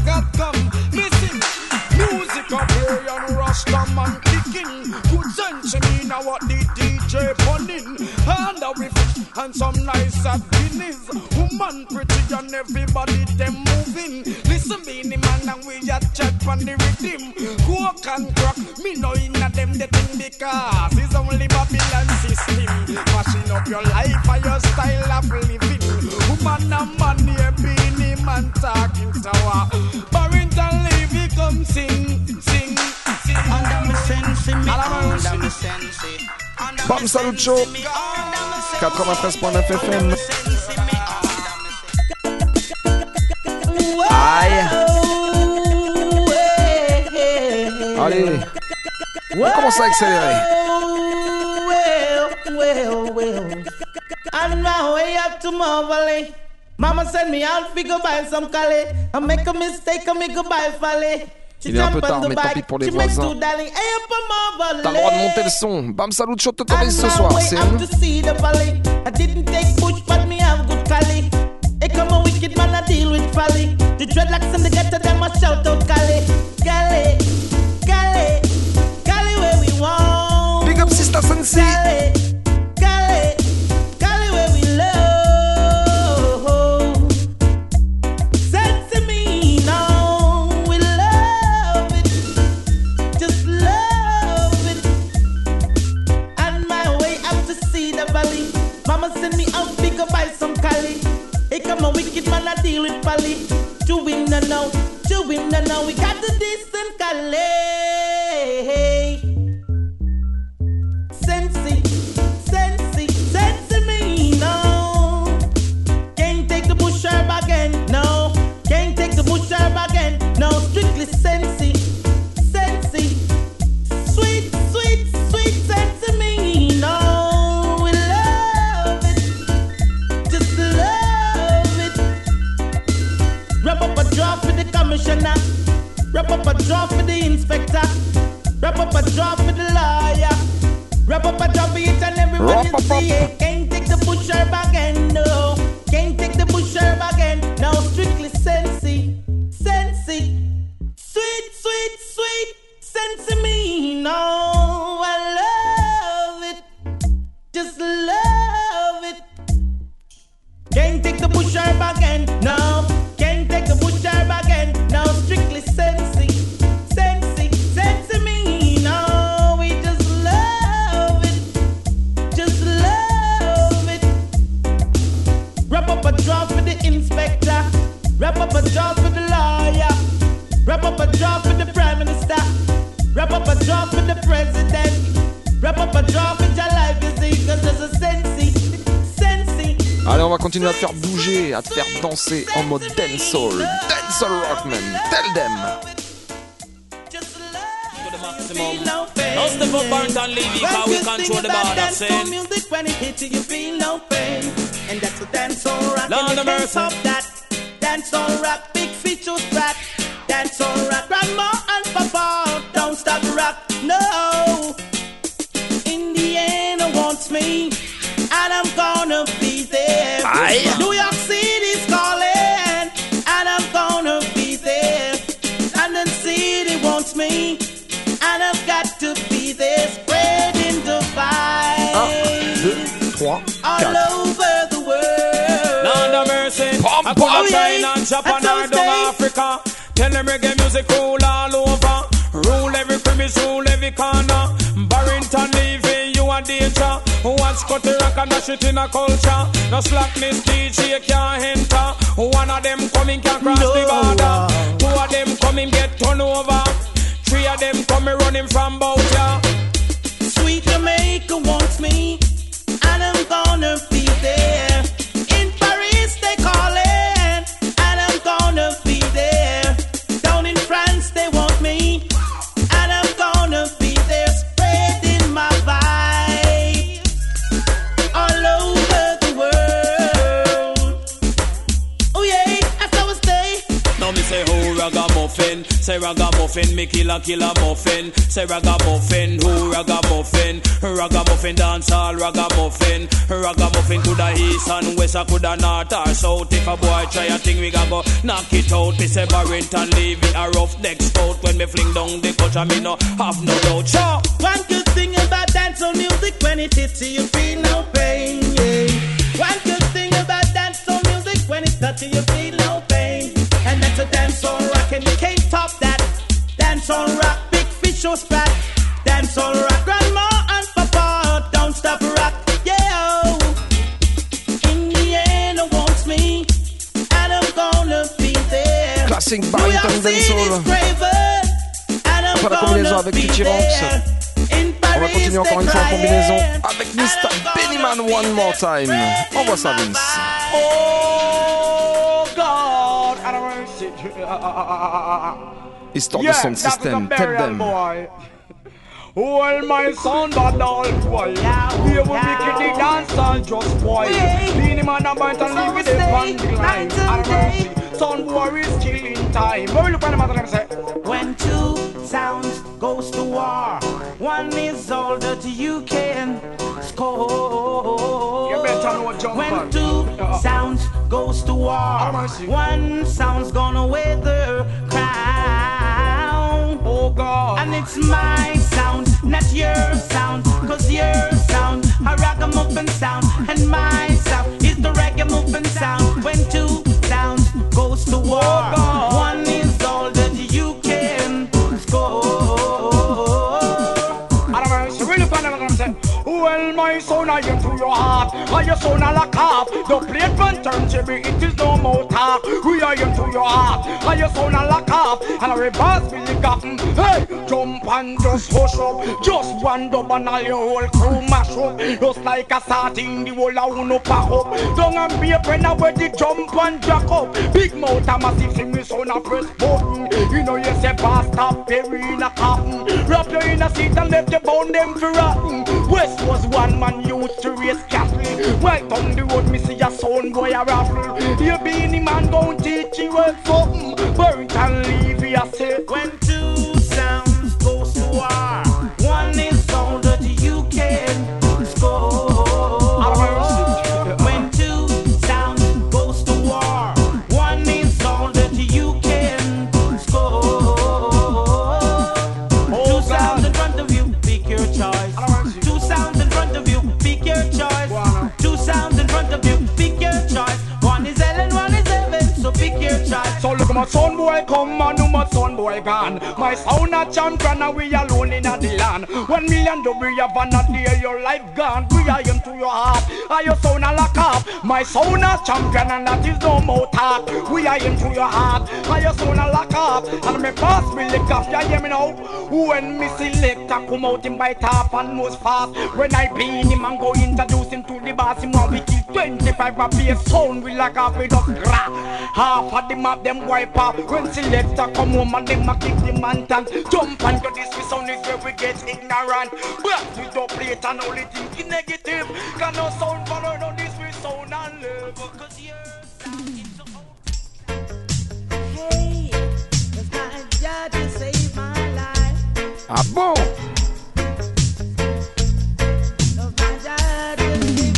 [0.06, 0.70] God come.
[0.92, 1.36] Listen,
[1.98, 4.92] music here and Rasta man kicking.
[5.10, 7.98] Good sense me now what the DJ punning.
[8.26, 11.10] And a riff and some nice at Guinness.
[11.36, 14.22] Woman pretty and everybody them moving.
[14.46, 17.34] Listen me the man and we a chat on the rhythm.
[17.66, 22.94] Coke and crack, me know inna them the thing because it's only Babylon system.
[23.10, 25.82] Mashing up your life and your style of living.
[26.30, 27.96] Woman and man here being
[28.26, 29.70] man talking tower.
[29.70, 29.85] Barrington
[36.88, 37.58] Bam Salut Show
[38.80, 40.14] 93.9 FM
[44.10, 44.60] Aïe
[47.98, 48.40] Allez
[49.36, 50.56] On commence à accélérer
[54.66, 56.34] my way up to Marvelly.
[56.78, 58.84] Mama send me out, we go buy some Cali.
[59.14, 60.66] I make a mistake, I make a buy.
[61.66, 62.20] Il est un peu tard,
[62.68, 62.90] pour les.
[62.90, 63.06] T'as
[64.90, 65.82] le droit de monter le son.
[65.88, 67.32] Bam salut, ce soir.
[67.40, 67.56] C'est
[80.66, 81.20] Big up sister
[101.56, 103.46] Hey, come on, wicked man, I deal with folly.
[103.86, 104.68] Doing the now,
[105.08, 108.05] doing the now, we got the decent Cali.
[136.88, 137.86] Job for the inspector.
[138.60, 140.34] Wrap up a job for the lawyer.
[141.06, 143.08] Wrap up a job for each and everyone you see.
[143.38, 145.54] Can't take the bush back again, no.
[145.90, 147.00] Can't take the bush herb
[192.28, 193.58] faire danser en mode dancehall.
[193.88, 195.52] Dancehall Rockman, tell them.
[199.34, 202.30] Don't step up Barrington Levy, cause we control the border Dance scene.
[202.30, 204.15] music when it hits you, you feel no pain.
[238.06, 239.60] Japan or down Africa.
[239.96, 242.06] Tell them reggae music rule all over.
[242.34, 244.54] Rule every premise, rule every corner.
[244.88, 247.02] Barrington leaving you a danger.
[247.24, 249.42] One Scotty rock and dash it in a culture.
[249.72, 251.86] No slackness, DJ can't enter.
[252.14, 254.78] One of them coming can cross the border.
[254.78, 256.62] Two of them coming get turned over.
[257.24, 259.40] Three of them coming running from ya.
[260.20, 262.20] Sweet Jamaica wants me,
[262.84, 264.05] and I'm gonna be
[285.96, 288.12] say ragamuffin, me kill a killer muffin.
[288.28, 293.08] Say ragamuffin, who ragamuffin, ragamuffin dance all ragamuffin.
[293.28, 296.52] Ragamuffin coulda east and west, I coulda north or south.
[296.52, 298.98] If a boy try a thing, we ga go knock it out.
[298.98, 301.42] Me say Barrington leave it a rough neck stout.
[301.42, 303.88] When me fling down the culture, me no have no doubt.
[303.88, 304.20] Sure.
[304.40, 308.42] One good thing about dancehall music when it hits you, you feel no pain.
[308.42, 309.40] Yeah.
[309.40, 313.32] One good thing about dancehall music when it touches you, feel no pain.
[313.66, 315.85] And that's a dancehall rock, and you can't top that.
[316.86, 318.16] Dancehall rock, big fish or
[319.60, 322.32] rock, grandma and papa, don't stop rock.
[322.64, 323.36] Yeah.
[324.70, 326.46] Indiana wants me,
[326.94, 329.04] and I'm gonna be there.
[329.08, 330.62] Classic Barrington Dancehall.
[332.50, 337.28] la combinaison gonna avec Kitty on va continuer encore une fois en combinaison avec Mr.
[337.56, 338.94] Bennyman One More Time.
[339.34, 339.98] Envoie ça, Vince.
[340.54, 345.62] Oh God, I don't see.
[345.96, 347.56] Histoire yeah, de sound that was a system, tell them.
[347.56, 348.08] boy.
[349.14, 351.34] Well, my son, but all boy.
[351.34, 354.08] Here we make it the dance and just boy.
[354.58, 356.92] Beenie Man about to leave with the band line.
[356.92, 357.96] I don't.
[357.96, 359.64] Son boy is killing time.
[359.72, 360.66] But we look at the matter and say.
[361.10, 363.78] When two sounds goes to war,
[364.18, 366.38] one is older to you can
[366.82, 368.50] score.
[368.50, 369.70] You better know what jump When on.
[369.70, 369.80] two
[370.20, 370.38] Uh-uh.
[370.40, 372.12] sounds goes to war,
[372.46, 374.85] one sound's gonna wear the crown.
[377.06, 377.60] Oh God.
[377.60, 380.42] And it's my sound, not your sound.
[380.66, 383.24] Cause your sound, a ragamuffin sound.
[383.48, 386.24] And my sound is the ragamuffin sound.
[386.24, 389.15] When two sounds goes to war, one
[396.66, 398.34] Well, my son, I am to your heart.
[398.34, 399.68] I your son, I like half.
[399.70, 402.42] The plate from turntable, it is no more talk.
[402.64, 403.86] We are you to your heart.
[404.04, 405.22] I your son, I like half.
[405.22, 406.76] And I reverse Billy Gotten.
[406.78, 409.22] Hey, jump and just hush up.
[409.22, 411.78] Just one dub and all your whole crew mash up.
[411.78, 414.50] Just like a sardine, the whole of uno pack up.
[414.76, 417.32] Don't and be a pen where the jump and jack up.
[417.54, 420.08] Big mouth and massive, see me son, I press button.
[420.32, 423.06] You know you say bastard, bury in a cotton.
[423.06, 425.85] Wrap you in a seat and left your bone them for rotten.
[425.96, 428.18] West was one man used to raise cattle.
[428.58, 431.42] Right on the road, me see a son boy a raffle.
[431.42, 434.14] You Beenie Man gon' teach you well something.
[434.14, 435.82] Burnt and leave you say.
[435.88, 436.25] When
[464.16, 466.20] boy come and no more son boy gone.
[466.38, 468.85] My sound a champion and we alone in a the.
[469.28, 471.86] One million do we have not there your life gone.
[471.90, 474.64] We are into your heart, are your sound a lock up.
[474.64, 477.26] My sound a champion and that is no more talk.
[477.50, 480.04] We are into your heart, are your sound a lock up.
[480.26, 482.12] And me pass me lick off, you hear me now?
[482.50, 485.74] When me select a come out him bite off and most fast.
[485.96, 489.14] When I clean him and go introduce him to the boss, him want we kill
[489.14, 492.26] 25 a bass sound we like off with us gra.
[492.34, 493.96] Half of them map them wipe off.
[494.10, 496.66] When selector come home and them a kick the man tan.
[496.90, 499.50] Jump and go this we sound is where we get ignorant.
[499.82, 502.26] But we don't play it and only think negative.
[502.58, 505.14] Can no sound follow no this we sound and live.
[505.14, 505.74] Cause yeah.
[508.74, 510.28] Hey, it's my
[510.60, 512.86] job to save my life.
[512.88, 513.34] Ah bon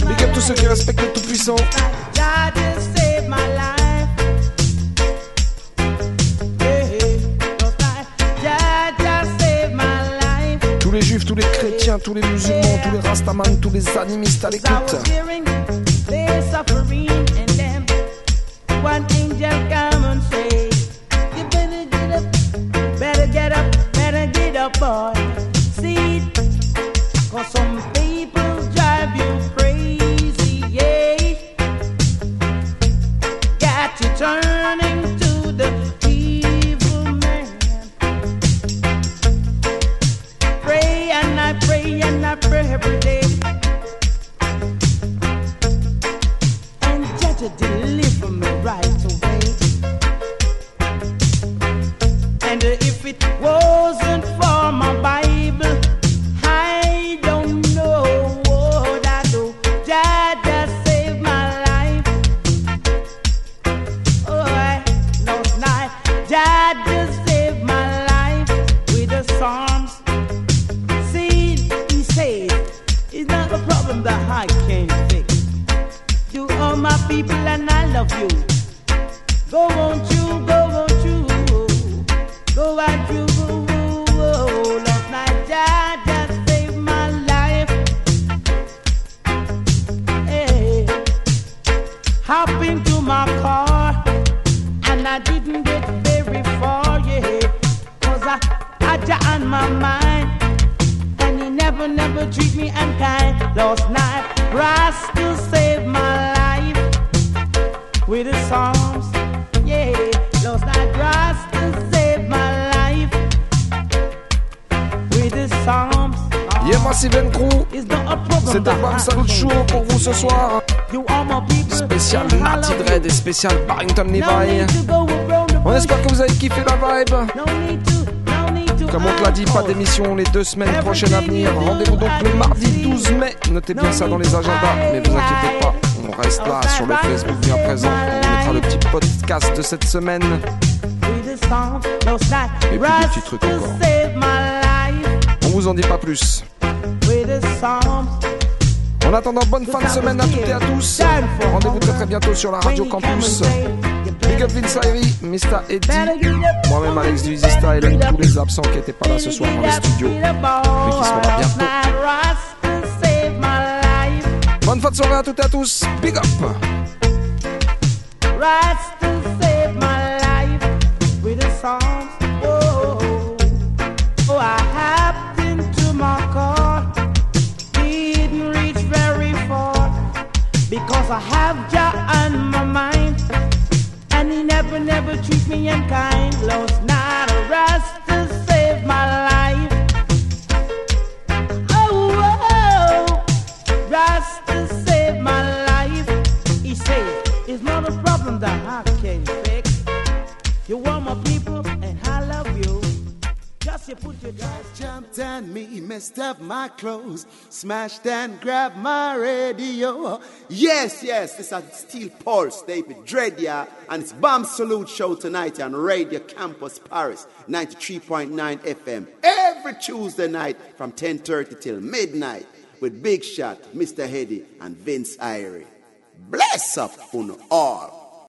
[0.07, 1.57] Big up tous ceux qui respectent le Tout-Puissant.
[10.99, 14.51] Les juifs, tous les chrétiens, tous les musulmans, tous les rastamans, tous les animistes à
[14.51, 14.97] l'écoute.
[53.09, 54.18] It wasn't
[123.39, 124.67] spécial Barrington Levi.
[125.65, 127.15] On espère que vous avez kiffé la vibe.
[128.91, 131.55] Comme on te l'a dit, pas d'émission les deux semaines prochaines à venir.
[131.55, 133.37] Rendez-vous donc le mardi 12 mai.
[133.53, 135.75] Notez bien ça dans les agendas, mais vous inquiétez pas,
[136.09, 137.91] on reste là sur le Facebook bien présent.
[137.91, 140.23] On mettra le petit podcast de cette semaine.
[142.73, 143.69] Et puis des petits trucs encore.
[145.45, 146.43] On vous en dit pas plus.
[149.09, 151.01] En attendant, bonne fin de semaine à toutes et à tous.
[151.51, 153.41] Rendez-vous très très bientôt sur la radio Campus.
[154.21, 155.61] Big up Vince Irie, Mr.
[155.71, 155.89] Eddie,
[156.69, 159.63] moi-même Alex du Easy Style, tous les absents qui n'étaient pas là ce soir dans
[159.63, 161.65] les studios, mais qui seront là Last bientôt.
[164.67, 165.85] Bonne fin de soirée à toutes et à tous.
[166.03, 166.25] Big up.
[185.87, 186.18] Treat
[205.99, 210.21] messed up my clothes, smashed and grabbed my radio.
[210.49, 215.59] Yes, yes, this is Steel Pulse, David Dread, yeah, and it's Bam Salute Show tonight
[215.59, 222.47] on Radio Campus Paris, 93.9 FM, every Tuesday night from 10.30 till midnight
[222.81, 224.09] with Big Shot, Mr.
[224.09, 225.67] Hedy, and Vince Irie.
[226.31, 227.98] Bless up on all.